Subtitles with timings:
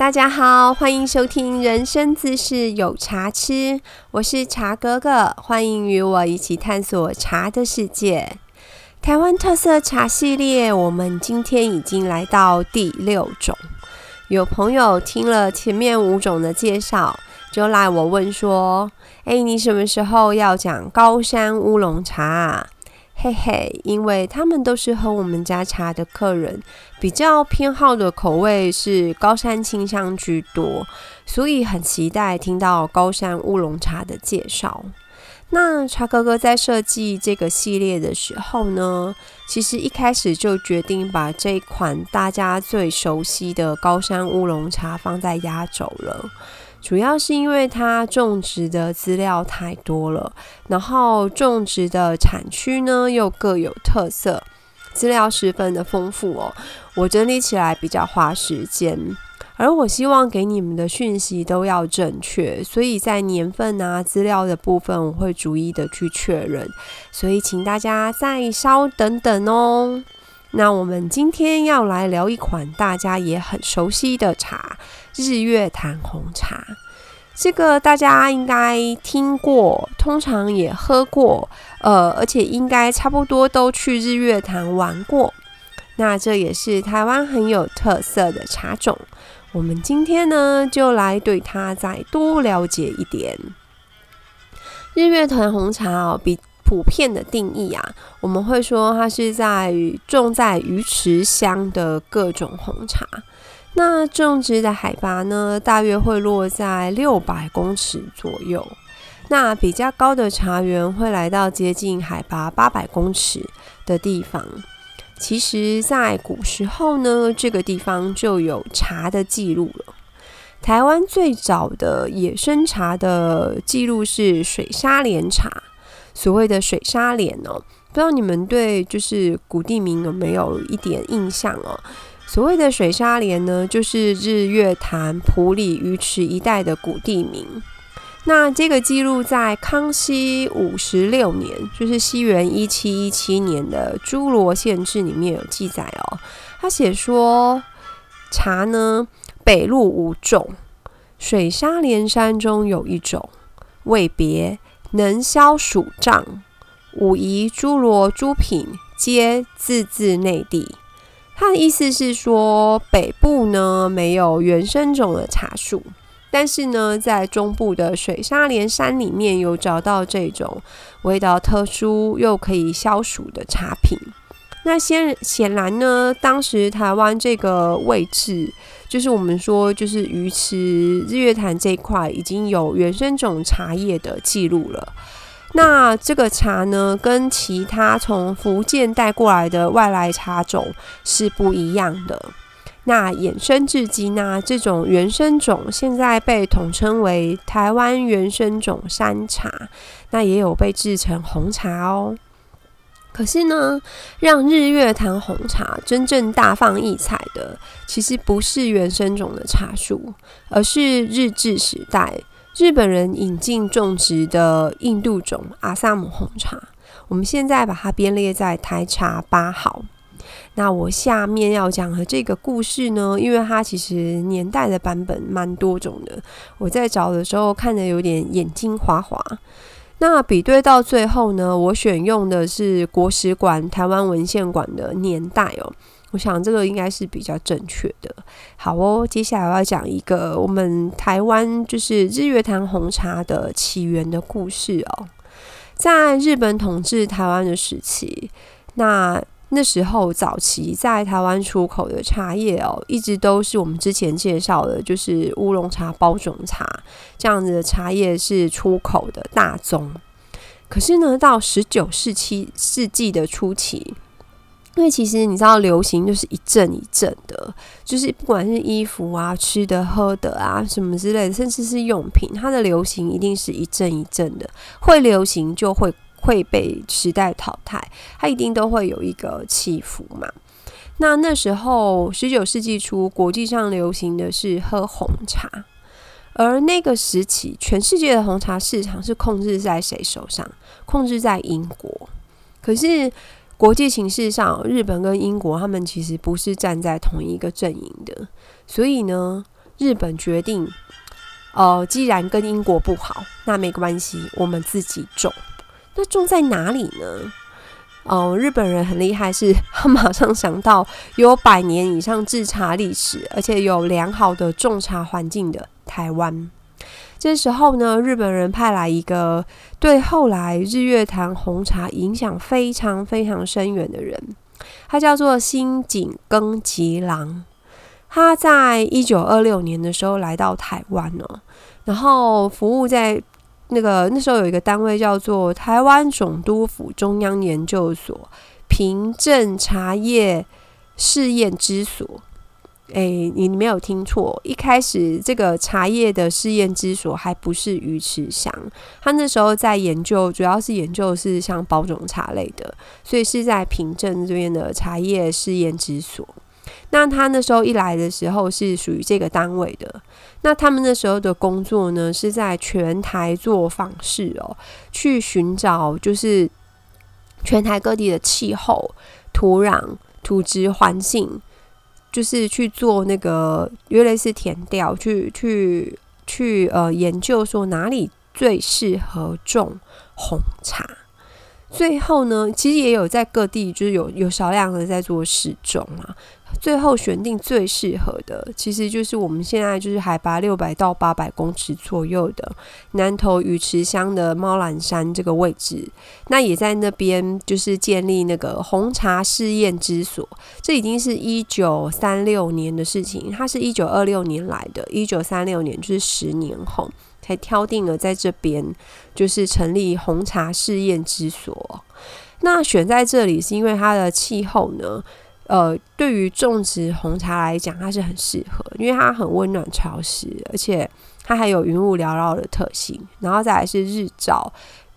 [0.00, 3.52] 大家好，欢迎收听《人生姿势有茶吃》，
[4.12, 8.38] 我是茶哥哥，欢迎与我一起探索茶的世界。
[9.02, 13.54] 台湾特色茶系列，我们今天已经来到第六种。
[14.28, 17.20] 有朋友听了前面五种的介绍，
[17.52, 18.90] 就来我问说
[19.24, 22.66] ：“哎，你什么时候要讲高山乌龙茶啊？”
[23.22, 26.62] 嘿嘿，因为他们都是喝我们家茶的客人，
[26.98, 30.86] 比较偏好的口味是高山清香居多，
[31.26, 34.86] 所以很期待听到高山乌龙茶的介绍。
[35.50, 39.14] 那茶哥哥在设计这个系列的时候呢，
[39.46, 46.24] 其实一开始就决定把这款大家最熟悉的高山乌龙茶放在压轴了。
[46.80, 50.32] 主要是因为它种植的资料太多了，
[50.68, 54.42] 然后种植的产区呢又各有特色，
[54.92, 56.52] 资料十分的丰富哦。
[56.96, 59.16] 我整理起来比较花时间，
[59.56, 66.68] 而我希望给你们的讯息都要正确，所以在年份啊资料的部分，我会逐一的去确认，
[67.12, 70.02] 所以请大家再稍等等哦。
[70.52, 74.76] 那我们今天要来聊一款大家也很熟悉的茶——
[75.16, 76.64] 日月潭红茶。
[77.34, 81.48] 这个大家应该听过，通常也喝过，
[81.80, 85.32] 呃，而且应该差不多都去日月潭玩过。
[85.96, 88.98] 那这也是台湾很有特色的茶种。
[89.52, 93.38] 我们今天呢，就来对它再多了解一点。
[94.94, 96.38] 日月潭红茶哦，比。
[96.62, 97.84] 普遍的定义啊，
[98.20, 99.74] 我们会说它是在
[100.06, 103.04] 种在鱼池乡的各种红茶。
[103.74, 108.66] 那种植的海拔呢，大约会落在六百公尺左右。
[109.28, 113.48] 那比较高的茶园会来到接近海拔八百公尺
[113.86, 114.44] 的地方。
[115.18, 119.94] 其实，在古时候呢，这个地方就有茶的记录了。
[120.60, 125.48] 台湾最早的野生茶的记录是水沙莲茶。
[126.12, 131.78] 所谓的水沙莲哦，不知道你们对就是古地名有没有一点印象哦？
[132.32, 137.44] 所谓的水沙莲呢，就是日月潭埔里鱼池一带的古地名。
[138.22, 146.20] 那这个记录在康熙五十六年，就是西元一七一七年的《诸罗县志》里面有记载哦。
[146.60, 147.60] 他写说，
[148.30, 149.08] 茶呢
[149.42, 150.54] 北路五种，
[151.18, 153.28] 水沙连山中有一种，
[153.82, 154.60] 未别。
[154.92, 156.44] 能消暑胀，
[156.92, 160.76] 武夷诸罗诸品皆自自内地。
[161.40, 165.82] 他的意思是说，北部呢没有原生种的茶树，
[166.30, 170.60] 但是呢，在中部的水沙连山里面有找到这种
[171.00, 173.98] 味道特殊又可以消暑的茶品。
[174.64, 178.52] 那显显然呢，当时台湾这个位置，
[178.86, 184.92] 就是我们说就是鱼池日月潭这一块已经有原生种茶叶的记录了。
[185.52, 190.72] 那这个茶呢，跟其他从福建带过来的外来茶种
[191.04, 192.26] 是不一样的。
[192.84, 199.68] 那衍生至今呢，这种原生种现在被统称为台湾原生种山茶，
[200.10, 202.16] 那也有被制成红茶哦。
[203.12, 203.80] 可是呢，
[204.20, 210.14] 让日月潭红茶真正大放异彩的，其实不是原生种的茶树，
[210.48, 212.14] 而是日治时代
[212.60, 216.60] 日本人引进种植的印度种阿萨姆红茶。
[217.08, 219.82] 我们现在把它编列在台茶八号。
[220.56, 226.22] 那我下面要讲的这个故事呢，因为它其实年代的版本蛮多种的，
[226.58, 229.18] 我在找的时候看的有点眼睛花花。
[229.96, 235.72] 那比对到最后呢，我选用的是国史馆台湾文献馆的年代哦，
[236.10, 238.14] 我想这个应该是比较正确的。
[238.56, 245.06] 好哦，接下来我要讲一个我们台湾就是日月潭红茶的起源的故事哦，
[245.74, 248.30] 在日本统治台湾的时期，
[248.74, 249.22] 那。
[249.52, 256.64] 那时候早期在台湾出口的茶叶哦，一直都是我们之前介绍的，就是乌龙茶、包种茶
[257.18, 259.90] 这样子的茶叶是出口的大宗。
[260.68, 263.92] 可是呢，到十九世纪世纪的初期，
[264.76, 274.48] 因为其实你知道，流行就是一阵一阵的，就是不管是衣服啊、吃的、喝的啊什么之类的，甚至是用品，它的流行一定是一阵一阵的，
[274.80, 275.92] 会流行就会。
[276.22, 277.82] 会被时代淘汰，
[278.18, 280.28] 它一定都会有一个起伏嘛。
[280.98, 285.48] 那那时候十九世纪初，国际上流行的是喝红茶，
[286.34, 290.46] 而那个时期，全世界的红茶市场是控制在谁手上？
[290.84, 292.10] 控制在英国。
[292.60, 293.10] 可是
[293.60, 298.26] 国际形势上，日本跟英国他们其实不是站在同一个阵营的，
[298.66, 299.44] 所以呢，
[299.76, 300.66] 日本决定，
[301.52, 305.30] 呃，既然跟英国不好，那没关系，我们自己种。
[305.94, 307.30] 那种在哪里呢？
[308.04, 316.50] 哦，日本人很厉害，是 他马上想到有百年以上制茶历史，而且有良好的种茶环境的台湾。
[317.20, 319.44] 这时候呢，日本人派来一个
[319.78, 324.18] 对后来日月潭红茶影响非常非常深远的人，
[324.88, 327.44] 他叫做新井耕吉郎。
[328.08, 331.40] 他在一九二六年的时候来到台湾哦，
[331.84, 333.22] 然后服务在。
[333.72, 338.28] 那个那时候有一个单位叫做台湾总督府中央研究所
[338.66, 340.44] 凭证茶叶
[340.96, 342.20] 试验之所。
[342.92, 348.52] 哎，你没有听错，一开始这个茶叶的试验之所还不是鱼池乡，
[349.00, 356.26] 他那时候在研究，主要是研究是像包种茶类的，所以是在平镇这边的茶叶试验之所。
[356.90, 360.02] 那他那时候一来的时候是属于这个单位的。
[360.42, 364.56] 那他们那时候的工作呢，是在全台做访视哦，
[364.90, 366.50] 去寻找就是
[367.44, 368.92] 全台各地的气候、
[369.32, 371.40] 土壤、土质环境，
[372.12, 379.78] 就是去做那个约类似田调，去去去呃研究说哪里最适合种
[380.14, 380.88] 红茶。
[381.70, 386.16] 最后呢，其实也有在各地就是有有少量的在做试种嘛。
[386.60, 392.52] 最后选定最适合的，其实就是我们现在就是海拔六百到八百公尺左右的
[392.92, 395.88] 南投鱼池乡的猫兰山这个位置。
[396.28, 400.28] 那也在那边就是建立那个红茶试验之所。
[400.60, 406.90] 这已经是一九三六年的事情，它是一九二六年来的，一九三六年就是十年后
[407.22, 408.74] 才挑定了在这边
[409.14, 411.84] 就是成立红茶试验之所。
[412.42, 415.02] 那选在这里是因为它的气候呢。
[415.50, 420.88] 呃，对于种植红茶来讲，它是很适合，因为它很温暖潮湿，而且
[421.24, 423.04] 它还有云雾缭绕的特性。
[423.18, 424.52] 然后再来是日照，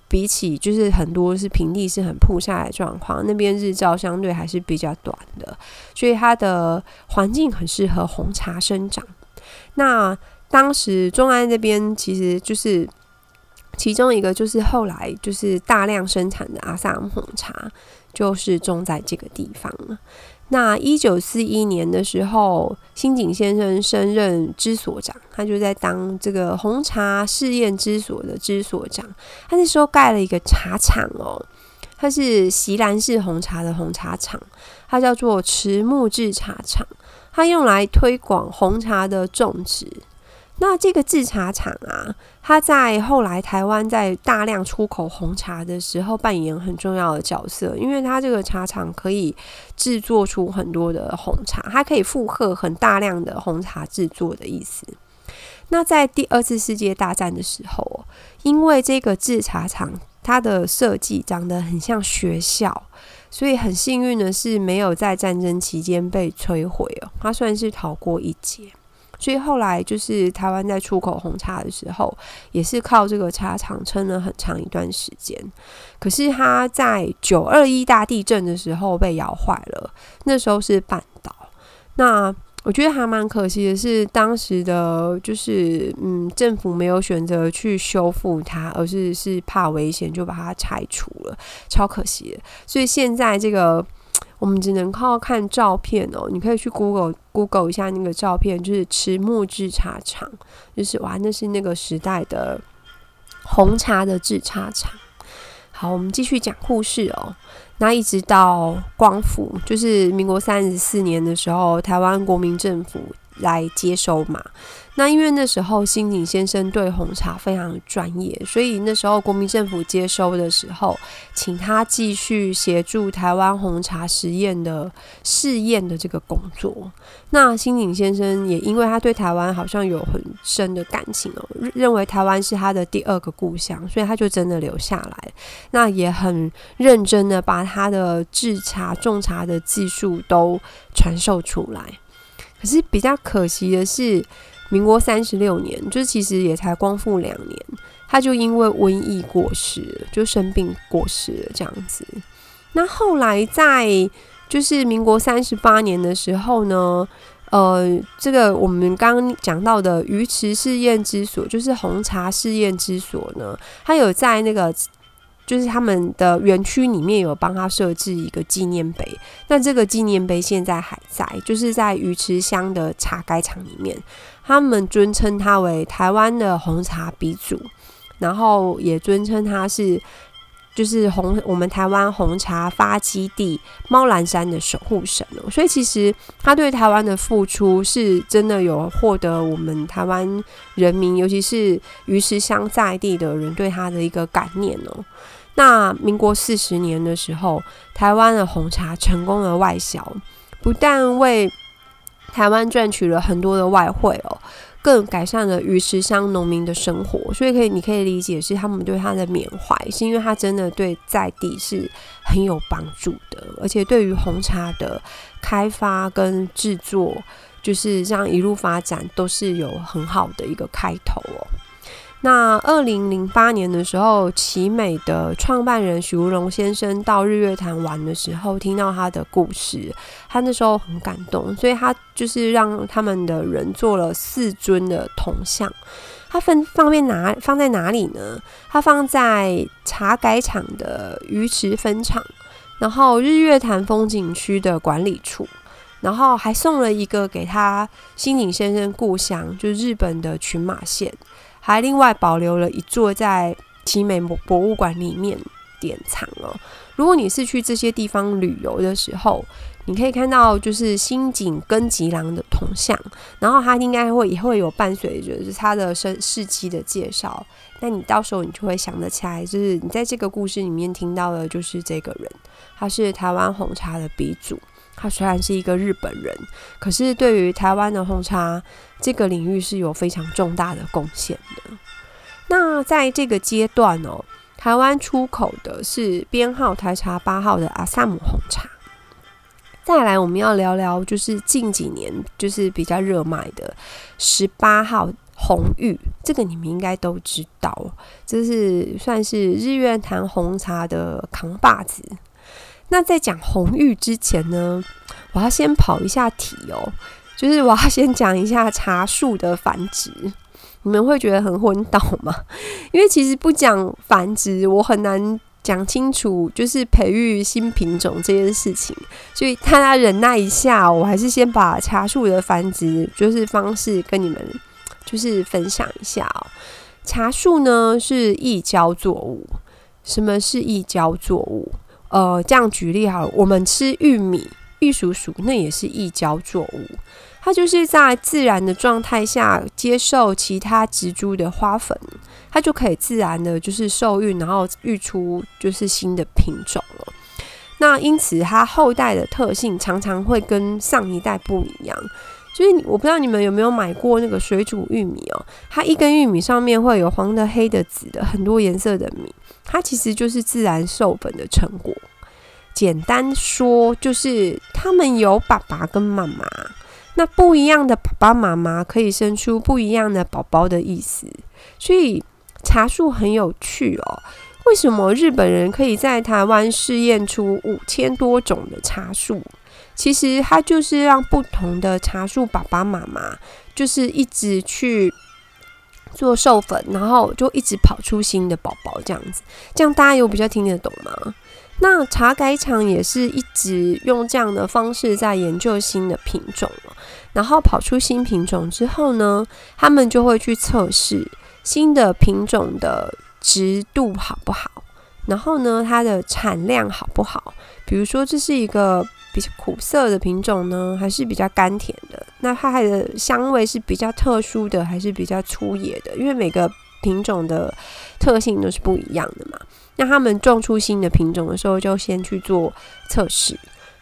[0.08, 5.58] 比起就是很多是平地是很铺下来状况，那边日照相对还是比较短的，
[5.96, 9.04] 所以它的环境很适合红茶生长。
[9.74, 10.16] 那
[10.50, 12.88] 当时中安这边其实就是
[13.76, 17.72] 其中一个，就是后来就是大量生产的阿萨姆红茶，
[18.14, 19.98] 就是种在这个地方了。
[20.50, 29.04] 那一九四一年的时候，新井先生升任支所长，他就在当这个红茶试验支所的支所长。
[29.50, 31.44] 他那时候盖了一个茶厂哦，
[31.98, 34.40] 他是席兰式红茶的红茶厂，
[34.88, 36.86] 它叫做池木制茶厂，
[37.32, 39.88] 它用来推广红茶的种植。
[40.60, 49.36] 那这个制茶厂啊，它在后来台湾在大量出口红茶的时候扮演很重要的角色，因为它这个茶厂可以
[49.76, 54.86] 制作出很多的红茶，它可以负荷很大量的红茶制作的意思。
[55.70, 58.06] 那在第二次世界大战的时候，
[58.44, 59.92] 因为这个制茶厂
[60.22, 62.84] 它的设计长得很像学校，
[63.32, 68.72] 所以很幸运的是没有在战争期间被摧毁哦，它算是逃过一劫。
[69.24, 72.14] 所以后来就是台湾在出口红茶的时候，
[72.52, 75.42] 也是靠这个茶厂撑了很长一段时间。
[75.98, 79.90] 可是它在九二一大地震的时候被摇坏了，
[80.26, 81.34] 那时候是半岛。
[81.96, 82.36] 那
[82.66, 91.38] 我觉得还蛮可惜的是，当时的就是嗯，政府没有选择去修复它，而是是怕危险就把它拆除了，
[91.70, 92.44] 超可惜的。
[92.68, 93.86] 所以现在这个。
[94.44, 100.30] 我们只能靠看照片哦，你可以去 Google Google 一下那个照片，就是池木制茶厂，
[100.76, 102.60] 就是哇，那是那个时代的
[103.46, 104.92] 红茶的制茶厂。
[105.72, 107.34] 好，我们继续讲故事哦。
[107.78, 113.00] 那一直到光复，就是民国三十四年的时候，台湾国民政府
[113.38, 114.44] 来接收嘛。
[114.96, 120.96] 那因为那时候新井先生对红茶非常专业，所以那时候国民政府接收的时候，
[121.34, 124.92] 请他继续协助台湾红茶实验的
[125.24, 126.92] 试验的这个工作。
[127.32, 135.34] 那新井先生也因为他对台湾好像有很深的感情哦，认为台湾是他的第二个故乡，所以他就真的留下来。
[135.72, 140.60] 那也很认真的把他的制茶种茶的技术都
[140.94, 141.84] 传授出来。
[142.64, 144.24] 可是比较可惜的是。
[144.70, 147.66] 民国三十六年，就是其实也才光复两年，
[148.08, 152.04] 他就因为瘟疫过世，就生病过世了这样子。
[152.72, 153.88] 那后来在
[154.50, 157.08] 就是民国三十八年的时候呢，
[157.52, 163.56] 呃，这个我们刚刚讲到的鱼池试验之所，就是红茶试验之所呢，
[163.86, 164.74] 它有在那个
[165.46, 173.98] 就是他们的园区里面有帮他设置一个纪念碑，那这个纪念碑现在还在，就是在鱼池乡的茶改厂里面，
[174.44, 177.60] 他们尊称他为台湾的红茶鼻祖，
[178.20, 180.02] 然后也尊称他是。
[180.76, 190.44] 就是红我们台湾红茶发基地猫兰山的守护神哦，所以其实他对台湾的付出是真的有获得我们台湾
[190.76, 195.06] 人民，尤其是鱼池乡在地的人对他的一个感念哦。
[195.56, 197.62] 那民国四十年的时候，
[197.94, 200.04] 台湾的红茶成功的外销，
[200.64, 201.48] 不但为
[202.32, 204.40] 台湾赚取了很多的外汇哦。
[204.84, 211.90] 更改善了鱼池乡农民的生活，所以可以，你可以理解是他们对他的缅怀，是因为他真的对在地是
[212.24, 215.02] 很有帮助的，而且对于红茶的
[215.42, 217.16] 开发跟制作，
[217.62, 221.48] 就是这样一路发展，都是有很好的一个开头哦。
[222.26, 229.94] 那二零零八年的时候，奇美的创办人许如龙先生到日月潭玩的时候，听到他的故事，
[230.30, 235.70] 他那时候很感动，所以他就是让他们的人做了四尊的铜像。
[236.30, 238.40] 他分方便拿放在哪里呢？
[238.70, 242.24] 他放在茶改厂的鱼池分厂，
[242.80, 245.46] 然后日月潭风景区的管理处，
[246.00, 251.14] 然后还送了一个给他新井先生故乡，就是日本的群马县。
[251.66, 253.56] 还另外保留了一座在
[253.86, 255.40] 奇美博博物馆里面
[255.80, 256.54] 典藏哦。
[256.98, 259.44] 如果你是去这些地方旅游的时候，
[259.86, 263.00] 你可以看到就是新井根吉郎的铜像，
[263.40, 267.46] 然后他应该会也会有伴随着就是他的生事迹的介绍。
[267.80, 272.30] 那你到时候你就会想得起来，就是你在这个故事里面听到的就是这个人，
[272.78, 274.60] 他是台湾红茶的鼻祖。
[274.96, 276.36] 他虽然是一个日本人，
[276.80, 278.62] 可是对于台湾的红茶
[279.00, 281.78] 这个领域是有非常重大的贡献的。
[282.48, 284.24] 那在这个阶段哦，
[284.58, 288.70] 台湾出口的是编号台茶八号的阿萨姆红茶。
[289.84, 293.76] 再来，我们要聊聊就是近几年就是比较热卖的
[294.18, 297.92] 十八号红玉，这个你们应该都知道，
[298.26, 302.02] 这是算是日月潭红茶的扛把子。
[302.94, 304.80] 那在讲红玉之前呢，
[305.32, 306.94] 我要先跑一下题哦，
[307.36, 310.14] 就是我要先讲一下茶树的繁殖。
[310.84, 312.32] 你们会觉得很昏倒吗？
[312.92, 318.96] 因为其实不讲繁殖，我很难讲清楚，就是培育新品种这件事情。
[319.34, 324.40] 所以大家忍耐一下，我还是先把茶树的繁殖就是方式跟你们
[325.04, 326.46] 就是分享一下哦。
[327.04, 329.44] 茶树呢是异交作物，
[330.04, 331.72] 什么是异交作物？
[332.14, 334.48] 呃，这样举例好了，我们吃玉米、
[334.82, 336.88] 玉蜀黍，那也是异交作物，
[337.42, 341.98] 它就是在自然的状态下接受其他植株的花粉，
[342.52, 347.14] 它就可以自然的就是受孕，然后育出就是新的品种了。
[347.80, 351.98] 那因此，它后代的特性常常会跟上一代不一样。
[352.56, 359.34] 就是我不知道你们有没有买过那个水煮玉米哦，它一根玉米上面会有黄的、黑的、紫的很多颜色的米。
[359.66, 361.94] 它其实就是自然授粉的成果。
[362.74, 366.46] 简单说，就是他们有爸爸跟妈妈，
[367.16, 371.28] 那不一样的爸爸妈妈可以生出不一样的宝宝的意思。
[371.78, 372.24] 所以
[372.64, 374.24] 茶树很有趣哦。
[374.66, 379.42] 为什么日本人可以在台湾试验出五千多种的茶树？
[379.94, 383.38] 其实它就是让不同的茶树爸爸妈妈，
[383.76, 385.14] 就是一直去。
[386.14, 389.42] 做授粉，然后就一直跑出新的宝宝，这样子，
[389.74, 391.34] 这样大家有比较听得懂吗？
[391.80, 396.70] 那茶改厂也是一直用这样的方式在研究新的品种
[397.34, 401.30] 然后跑出新品种之后呢，他们就会去测试
[401.64, 404.70] 新的品种的值度好不好，
[405.26, 407.54] 然后呢，它的产量好不好？
[407.86, 409.06] 比如说，这是一个。
[409.34, 412.26] 比较苦涩的品种呢，还是比较甘甜的？
[412.42, 416.16] 那它的香味是比较特殊的，还是比较粗野的？
[416.16, 416.70] 因为每个
[417.02, 417.74] 品种的
[418.20, 419.60] 特性都是不一样的嘛。
[419.96, 422.72] 那他们种出新的品种的时候，就先去做
[423.10, 423.60] 测试。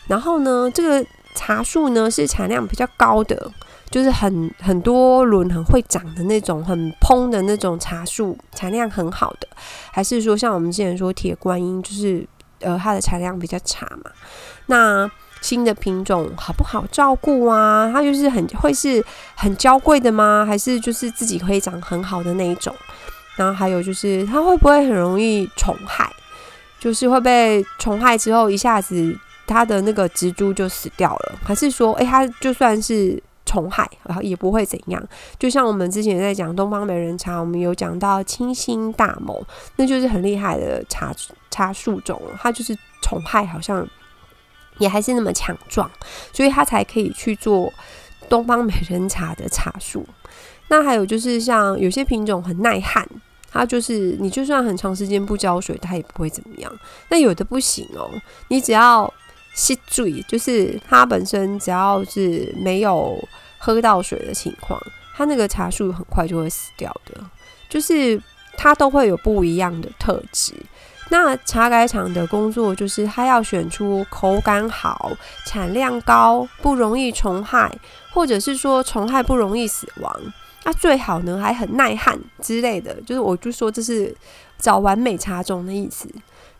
[0.07, 3.51] 然后呢，这个茶树呢是产量比较高的，
[3.89, 9.47] 就是很很多轮很会长的那种，很蓬的那种茶树，产量很好的，
[9.91, 12.27] 还是说像我们之前说铁观音，就是
[12.59, 14.11] 呃它的产量比较差嘛？
[14.67, 15.09] 那
[15.41, 17.89] 新的品种好不好照顾啊？
[17.91, 19.03] 它就是很会是
[19.36, 20.45] 很娇贵的吗？
[20.48, 22.74] 还是就是自己可以长很好的那一种？
[23.36, 26.12] 然后还有就是它会不会很容易虫害？
[26.79, 29.17] 就是会被虫害之后一下子
[29.48, 31.39] 它的那个植株就死掉了？
[31.43, 35.03] 还是说，诶，它就算是虫害，然后也不会怎样。
[35.38, 39.43] 就像我们之前在讲东方美人茶，我们有讲到清新大某，
[39.75, 41.13] 那就是很厉害的茶
[41.50, 43.88] 茶树种，它就是虫害好像
[44.81, 45.89] 也还是那么强壮，
[46.33, 47.71] 所以它才可以去做
[48.27, 50.05] 东方美人茶的茶树。
[50.67, 53.07] 那还有就是像有些品种很耐旱，
[53.51, 56.79] 它就是你就算很长时间不浇水，它也不会怎么样。
[57.09, 58.09] 那有的不行哦，
[58.47, 59.13] 你只要
[59.53, 63.17] 吸水，就是它本身只要是没有
[63.57, 64.81] 喝到水的情况，
[65.13, 67.21] 它那个茶树很快就会死掉的。
[67.69, 68.21] 就是
[68.57, 70.53] 它都会有不一样的特质。
[71.12, 75.12] 那茶改厂的工作就是它要选出口感好、
[75.46, 77.70] 产量高、不容易虫害，
[78.12, 80.20] 或者是说虫害不容易死亡。
[80.63, 84.15] 那最好呢，还很耐旱之类的，就是我就说这是
[84.58, 86.08] 找完美茶种的意思。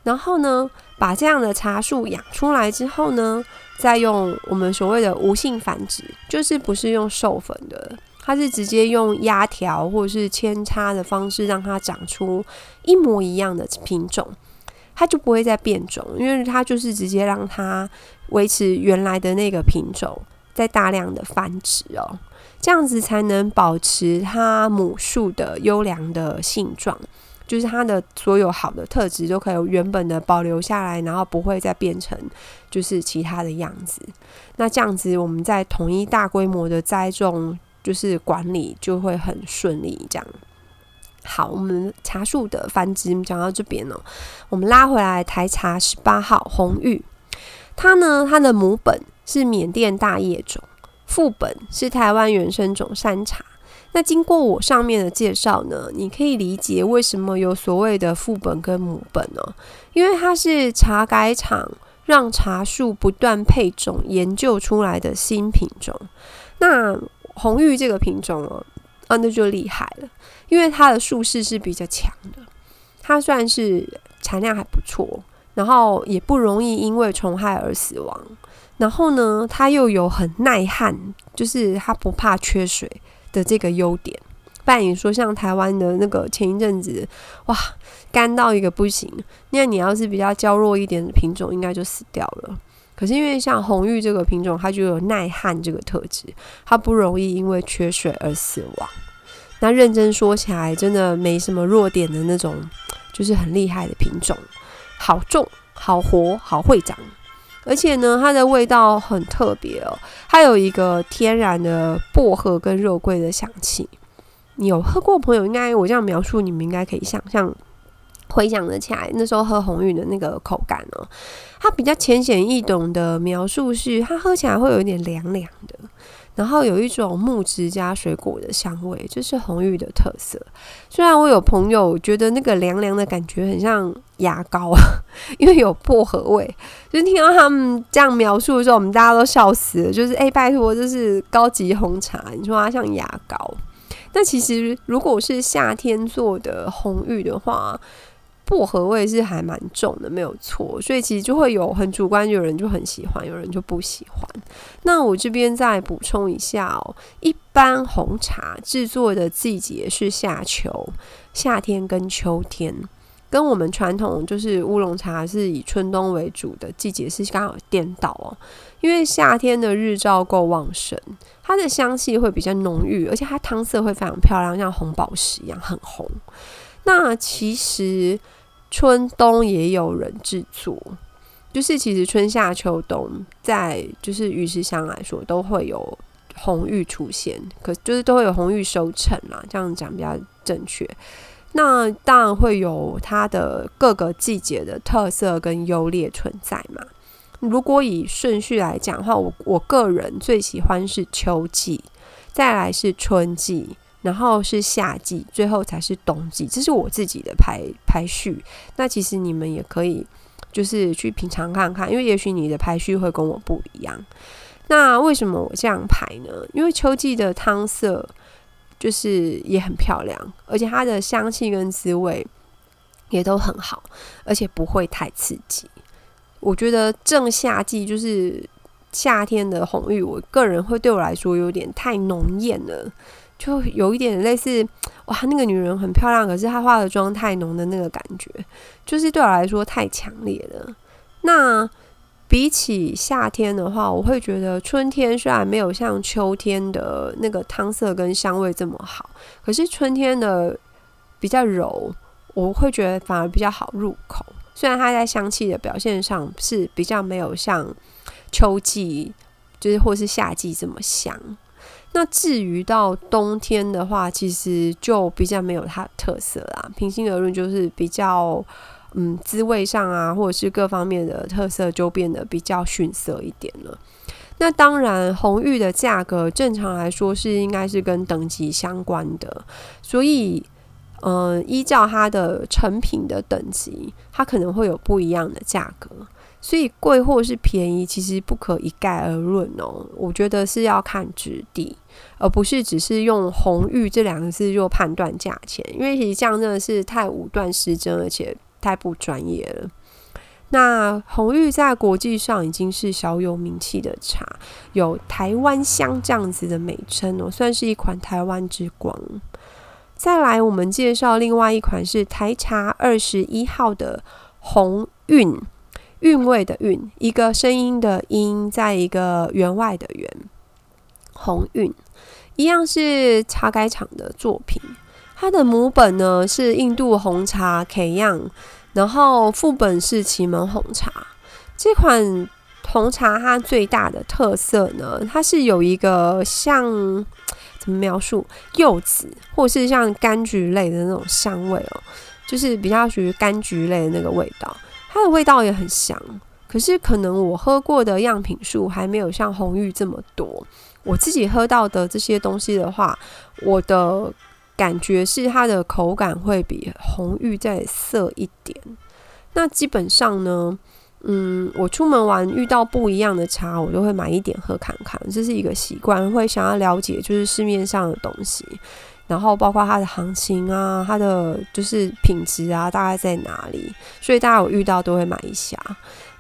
[0.04, 3.42] 然后呢，把这样的茶树养出来之后呢，
[3.78, 7.98] 再用我们所谓的无性繁殖，就是不是用授粉的，
[8.32, 12.42] 它是直接用压条或者是扦插的方式让它长出
[12.84, 14.26] 一模一样的品种，
[14.96, 17.90] 它就不会再变种，因为它就是直接让它
[18.30, 20.18] 维持原来的那个品种，
[20.54, 22.18] 在大量的繁殖哦。
[22.62, 26.98] 这样子才能保持它母树的优良的性状，
[27.46, 32.18] 就是它的所有好的特质都可以原本的保留下来，然后不会再变成
[32.70, 34.02] 就是其他的样子。
[34.56, 40.08] 那这样子我们在统一大规模的栽种，就是管理就会很顺利。
[40.10, 40.28] 这样
[41.24, 43.96] 好，我们茶树的繁殖讲到这边呢，
[44.50, 47.04] 我们拉回来台茶十八号红玉，
[47.76, 50.64] 它呢它的母本是缅甸大叶种。
[51.06, 53.44] 副本是台湾原生种山茶。
[53.92, 59.42] 那经过我上面的介绍呢，你可以理解为什么有所谓的副本跟母本呢？
[59.92, 61.70] 因为它是茶改厂
[62.06, 65.94] 让茶树不断配种研究出来的新品种。
[66.60, 66.98] 那
[67.42, 68.64] 红玉这个品种哦，
[69.08, 70.08] 啊，那就厉害了，
[70.48, 72.44] 因为它的树势是比较强的，
[73.02, 75.24] 它算是产量还不错，
[75.56, 78.22] 然后也不容易因为虫害而死亡。
[78.78, 80.96] 然后呢，它又有很耐旱，
[81.34, 82.90] 就是它不怕缺水
[83.32, 84.20] 的这个优点。
[84.64, 87.08] 不然你说像台湾的那个前一阵子，
[87.48, 87.58] 哇，
[88.12, 89.12] 干到一个不行。
[89.50, 92.56] 那你要是比较娇弱一点的品种，应该就死掉了。
[93.02, 96.28] 可是因为像红玉这个品种，它就有耐旱这个特质，
[96.64, 98.90] 它不容易因为缺水而死亡。
[99.60, 102.56] 那认真说起来，真的没什么弱点的那种，
[103.12, 104.38] 就是很厉害的品种，
[105.00, 106.96] 好种、好活、好会长。
[107.64, 109.98] 而且呢，它的味道很特别哦，
[110.30, 113.90] 它有一个天然的薄荷跟肉桂的香气。
[114.58, 117.52] 你有喝过朋友，应该我这样描述，你们应该可以想象
[118.32, 121.08] 回想得起来，那时候喝红玉的那个口感哦。
[121.60, 125.76] 它比较浅显易懂的描述是，它喝起来会有一点凉凉的。
[126.34, 130.40] 然后有一种木质加水果的香味，这是红玉的特色。
[130.90, 134.80] 虽然我有朋友觉得那个凉凉的感觉很像牙膏啊，
[135.38, 136.56] 因为有薄荷味。
[136.90, 139.92] 就听到他们这样描述的时候，我们大家都笑死了。
[139.92, 143.54] 就是哎，拜托，这是高级红茶，你说它像牙膏？
[144.14, 147.80] 但其实如果是夏天做的红玉的话，
[148.52, 154.28] 薄荷味是还蛮重的，没有错，所以其实就会有很主观，有人就很喜欢，有人就不喜欢。
[154.84, 160.90] 那我这边再补充一下哦，一般红茶制作的季节是夏秋，
[161.34, 162.76] 夏天跟秋天，
[163.30, 168.36] 跟我们传统就是乌龙茶是以春冬为主的季节是刚好颠倒哦。
[168.82, 171.00] 因为夏天的日照够旺盛，
[171.42, 176.06] 它的香气会比较浓郁，而且它汤色会非常漂亮，像红宝石一样很红。
[176.84, 178.20] 那其实。
[178.72, 180.82] 春冬也有人制作，
[181.52, 186.00] 就是其实春夏秋冬在就是鱼市香来说都会有
[186.36, 190.90] 红玉出现，可就是都会有红玉收成啦，这样讲比较正确。
[191.52, 196.82] 那当然会有它的各个季节的特色跟优劣存在嘛。
[197.42, 201.84] 如果以顺序来讲的话，我我个人最喜欢是秋季，
[202.32, 203.76] 再来是春季。
[204.02, 208.44] 然后是夏季，最后才是冬季，这是我自己的排排序。
[208.78, 210.06] 那其实你们也可以
[210.52, 214.06] 就是去品尝看看，因为也许你的排序会跟我不一样。
[214.68, 216.32] 那为什么我这样排呢？
[216.54, 218.08] 因为秋季的汤色
[218.80, 222.26] 就是也很漂亮，而且它的香气跟滋味
[223.10, 223.84] 也都很好，
[224.24, 225.70] 而且不会太刺激。
[226.40, 228.44] 我觉得正夏季就是
[228.92, 232.92] 夏天的红玉，我个人会对我来说有点太浓艳了。
[233.44, 234.64] 就有一点类似，
[235.06, 238.30] 哇，那个女人很漂亮，可是她化的妆太浓的那个感觉，
[238.86, 240.76] 就是对我来说太强烈了。
[241.22, 241.68] 那
[242.28, 249.10] 比起夏天的话，我会觉得春天虽然没有像秋天的那个汤色跟香味这么好，
[249.44, 250.56] 可是春天的
[251.20, 251.92] 比较柔，
[252.36, 254.24] 我会觉得反而比较好入口。
[254.54, 257.68] 虽然它在香气的表现上是比较没有像
[258.32, 259.12] 秋季，
[259.60, 261.20] 就是或是夏季这么香。
[261.94, 266.72] 那至于到冬天的话，其实就比较没有它的特色啦。
[266.76, 268.44] 平心而论，就是比较
[268.94, 273.78] 嗯滋味上啊，或者是各方面的特色就变得比较逊色一点了。
[274.38, 279.46] 那当然，红玉的价格正常来说是应该是跟等级相关的，
[279.82, 280.44] 所以
[281.02, 285.90] 嗯，依照它的成品的等级，它可能会有不一样的价格。
[286.44, 289.86] 所以贵或是便宜，其实不可一概而论哦。
[289.96, 291.78] 我觉得是要看质地，
[292.18, 295.64] 而不是只是用红玉这两个字就判断价钱。
[295.72, 299.70] 因为其实这样真的是太武断失真，而且太不专业了。
[300.50, 304.26] 那红玉在国际上已经是小有名气的茶，
[304.74, 309.00] 有台湾香这样子的美称哦，算是一款台湾之光。
[309.96, 314.04] 再来，我们介绍另外一款是台茶二十一号的
[314.40, 315.40] 红韵。
[316.02, 320.10] 韵味的韵，一个声音的音，在一个员外的员，
[321.14, 321.74] 红韵
[322.36, 324.62] 一样是茶改厂的作品。
[325.16, 328.20] 它的母本呢是印度红茶 K 样，
[328.74, 330.92] 然后副本是祁门红茶。
[331.56, 332.28] 这款
[332.68, 336.66] 红茶它最大的特色呢，它是有一个像
[337.60, 341.84] 怎么描述柚子或是像柑橘类的那种香味哦，
[342.26, 344.58] 就是比较属于柑橘类的那个味道。
[344.94, 345.98] 它的味道也很香，
[346.50, 350.46] 可是可能我喝过的样品数还没有像红玉这么多。
[350.84, 352.98] 我自己喝到的这些东西的话，
[353.44, 354.12] 我的
[354.58, 358.60] 感觉是它的口感会比红玉再涩一点。
[359.34, 360.60] 那基本上呢，
[361.04, 368.46] 嗯，我出门玩遇到不一样的茶，我都会买一点喝看看，这是一个习惯，会想要了解就是市面上的东西。
[369.12, 373.70] 然后包括它的行情啊，它的就是品质啊，大概在哪里？
[374.00, 375.58] 所以大家有遇到都会买一下。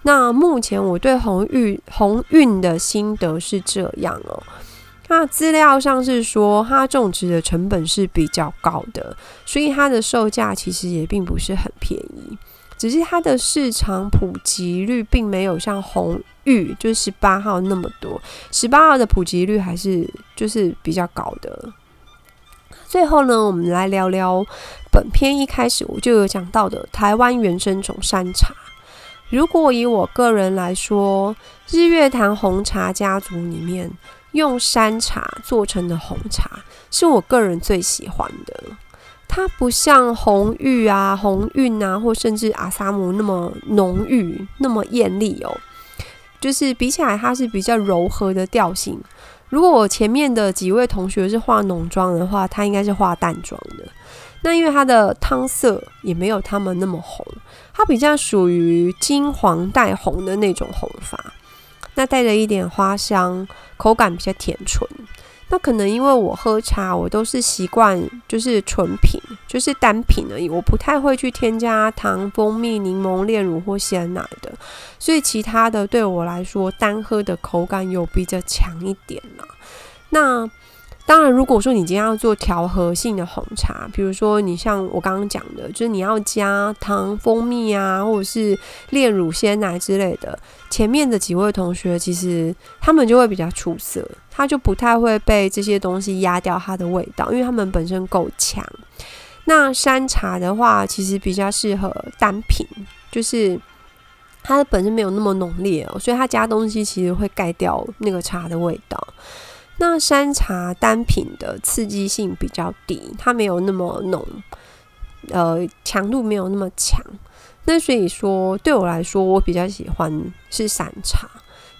[0.01, 4.43] 那目前我对红玉红运的心得是这样哦。
[5.07, 12.37] 那资料上是说，它种植的成本是比较高的，所以它的售价其实也并不是很便宜。
[12.77, 21.71] 只是它的市场普及率并没有像红玉就是十八号那么多，十八号的普及率还是就是比较高的。
[22.91, 24.45] 最后呢，我们来聊聊
[24.91, 28.53] 本篇一开始我就有讲到的台湾原生种山茶。
[29.29, 31.33] 如果以我个人来说，
[31.69, 33.89] 日月潭红茶家族里面
[34.33, 36.59] 用山茶做成的红茶，
[36.91, 38.61] 是我个人最喜欢的。
[39.25, 45.57] 它不像红玉啊、红韵啊，或甚至阿萨姆那么浓郁、那么艳丽哦。
[46.41, 49.01] 就是比起来，它是比较柔和的调性。
[49.51, 53.85] 如果我前面的几位同学是化浓妆的话，他应该是化淡妆的。
[54.43, 57.23] 那因为它的汤色也没有他们那么红，
[57.73, 61.33] 它比较属于金黄带红的那种红发，
[61.95, 64.89] 那带着一点花香，口感比较甜醇。
[65.51, 74.49] 那可能因为我喝茶，我都是习惯就是纯品，就是单品而已，我不太会去添加糖、蜂蜜、柠檬、炼乳或鲜奶的，
[74.97, 79.45] 所以其他的对我来说，单喝的口感有比较强一点啦。
[80.11, 80.49] 那
[81.05, 88.57] 当然，如果说你今天要做调和性的红茶，比如说你像我刚刚讲的，就是你要加糖、蜂蜜啊，或者是
[88.91, 94.07] 炼乳、鲜奶之类的，前面的几位同学其实他们就会比较出色，
[94.41, 98.65] 它就不太会被这些东西压掉它的味道，因为它们本身够强。
[99.45, 102.65] 那山茶的话，其实比较适合单品，
[103.11, 103.59] 就是
[104.41, 108.99] 它的本身没有那么浓烈哦，所以它加东西其实会盖掉那个茶的味道。
[109.77, 114.25] 那山茶单品的刺激性比较低，它没有那么浓，
[115.29, 116.99] 呃，强度没有那么强。
[117.65, 121.29] 那所以说，对我来说，我比较喜欢是山茶。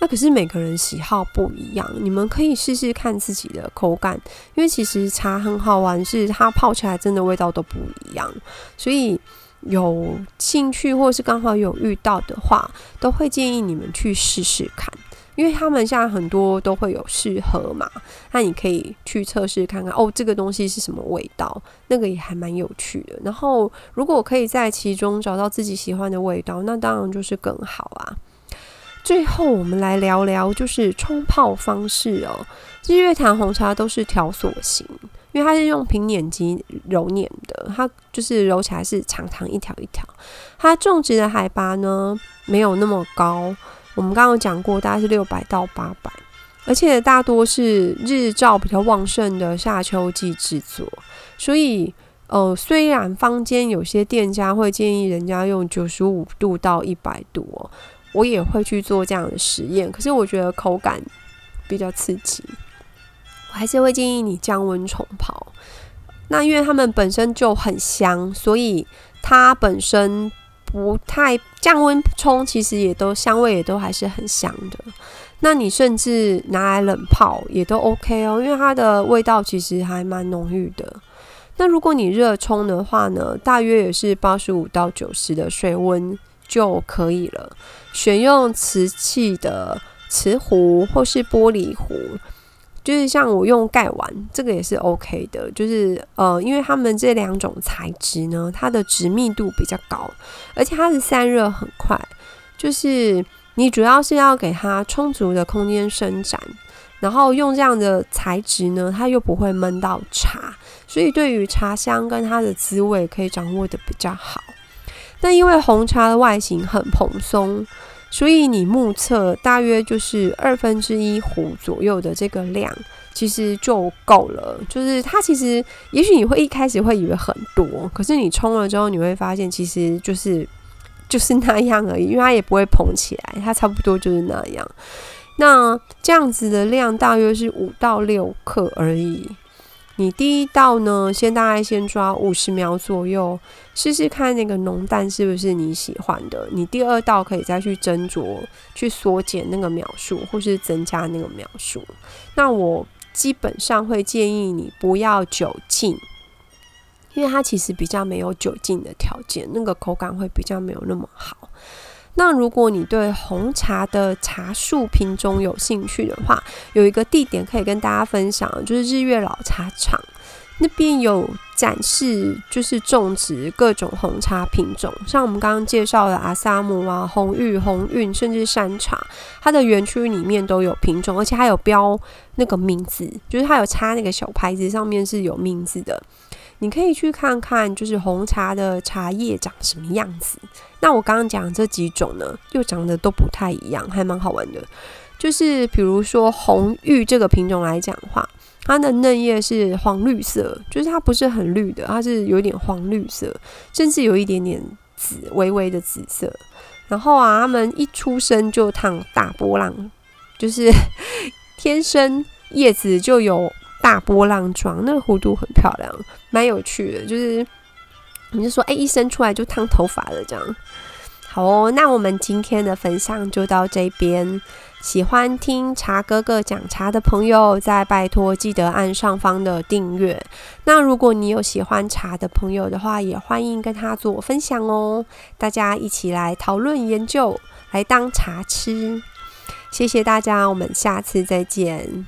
[0.01, 4.19] 那可是每个人喜好不一样，你们可以试试看自己的口感，
[4.55, 7.77] 因为其实茶很好玩，是它泡起来真的味道都不
[8.09, 8.33] 一样。
[8.75, 9.17] 所以
[9.61, 12.67] 有兴趣或是刚好有遇到的话，
[12.99, 14.91] 都会建议你们去试试看。
[15.35, 17.89] 因为他们现在很多都会有试喝嘛，
[18.31, 23.17] 那你可以去测试看看哦，这个东西是什么味道，那个也还蛮有趣的。
[23.23, 28.17] 然后如果可以在其中找到自己喜欢的味道，那当然就是更好啊。
[29.03, 32.45] 最后我们来聊聊就是冲泡方式哦。
[32.87, 34.85] 日月潭红茶都是条索型，
[35.31, 40.07] 因为它是用平碾机揉捻的，它就是揉起来是长长一条一条。
[40.57, 43.55] 它种植的海拔呢没有那么高。
[43.93, 46.11] 我们刚刚讲过，大概是六百到八百，
[46.65, 50.87] 而且大多是日照比较旺盛的夏秋季制作，
[51.37, 51.93] 所以
[52.27, 57.69] 呃，虽然坊间有些店家会建议人家用九十五度到一百度哦，
[58.13, 61.01] 我也会去做这样的实验，可是我觉得口感
[61.67, 62.43] 比较刺激，
[63.51, 65.47] 我还是会建议你降温冲泡。
[66.27, 68.85] 那因为它们本身就很香，所以
[69.21, 70.31] 它本身
[70.65, 74.79] 不太降温冲，其实也都香味也都还是很香的。
[75.41, 81.01] 那你甚至拿来冷泡也都 OK 哦，因为它的味道其实还蛮浓郁的。
[81.57, 86.17] 那如果你热冲的话呢，大约也是八十五到九十的水温
[86.51, 87.55] 就可以了。
[87.93, 91.95] 选用瓷器的瓷壶或是玻璃壶。
[92.83, 95.51] 就是像我用盖碗，这个也是 OK 的。
[95.51, 100.09] 就是呃，因为他们这两种材质呢，它的直密度比较高，
[100.55, 101.95] 而且它的散热很快。
[102.57, 106.41] 就是你主要是要给它充足的空间伸展，
[106.99, 110.55] 然后用这样的材质呢，它又不会闷到茶，
[110.87, 114.41] 所以对于茶香跟它的滋味可以掌握的比较好。
[115.21, 117.65] 但因为红茶的外形很蓬松。
[118.13, 122.69] 所以你目测大约就是二分之一壶左右的这个量，
[123.13, 124.59] 其实就够了。
[124.67, 130.45] 就是它其实，也许你会一开始会以为很多，可是你冲了之后，你会发现其实就是
[131.07, 134.69] 就是那样而已，因为它也不会膨起来，它差不多就是那样。
[135.37, 139.25] 那这样子的量大约是五到六克而已。
[139.97, 143.39] 你第一道呢，先大概先抓五十秒左右，
[143.75, 146.47] 试试看那个浓淡是不是你喜欢的。
[146.51, 148.39] 你第二道可以再去斟酌，
[148.73, 151.83] 去缩减那个秒数，或是增加那个秒数。
[152.35, 155.99] 那我基本上会建议你不要酒精，
[157.13, 161.49] 因为它其实比较没有酒精的条件，那个口感会比较没有那么好。
[162.15, 166.43] 那如果你对红茶的茶树品种有兴趣的话，
[166.73, 169.99] 有一个地点可以跟大家分享，就是日月老茶厂
[170.59, 179.01] 那边有展示，就是种植各种红茶品种，像我们刚刚介绍的阿萨姆啊、红玉、红韵，甚至山茶，
[179.41, 181.99] 它的园区里面都有品种，而且还有标
[182.35, 185.99] 那个名字，就是它有插那个小牌子，上面是有名字的。
[186.63, 190.37] 你可以去看看，就是红茶的茶叶长什么样子。
[190.79, 194.63] 那我刚刚讲这几种呢，又长得都不太一样，还蛮好玩的。
[195.17, 198.29] 就是比如说红玉这个品种来讲的话，
[198.63, 203.35] 它的嫩叶是黄绿色，就是它不是很绿的，它是有点黄绿色，
[203.73, 204.61] 甚至有一点点
[204.95, 206.31] 紫，微微的紫色。
[206.87, 209.73] 然后啊，它们一出生就烫大波浪，
[210.37, 210.71] 就是
[211.57, 213.51] 天生叶子就有。
[213.81, 215.93] 大波浪状，那个弧度很漂亮，
[216.29, 217.05] 蛮有趣的。
[217.05, 217.45] 就是，
[218.31, 220.55] 你就说，哎，一生出来就烫头发了，这样。
[221.27, 224.41] 好哦，那我们今天的分享就到这边。
[224.81, 230.21] 喜欢听茶哥哥讲茶的朋友，再拜托记得按上方的订阅。
[230.65, 235.05] 那如果你有喜欢茶的朋友的话，也欢迎跟他做分享哦。
[235.37, 237.39] 大家一起来讨论研究，
[237.71, 239.01] 来当茶吃。
[239.71, 242.05] 谢谢大家，我们下次再见。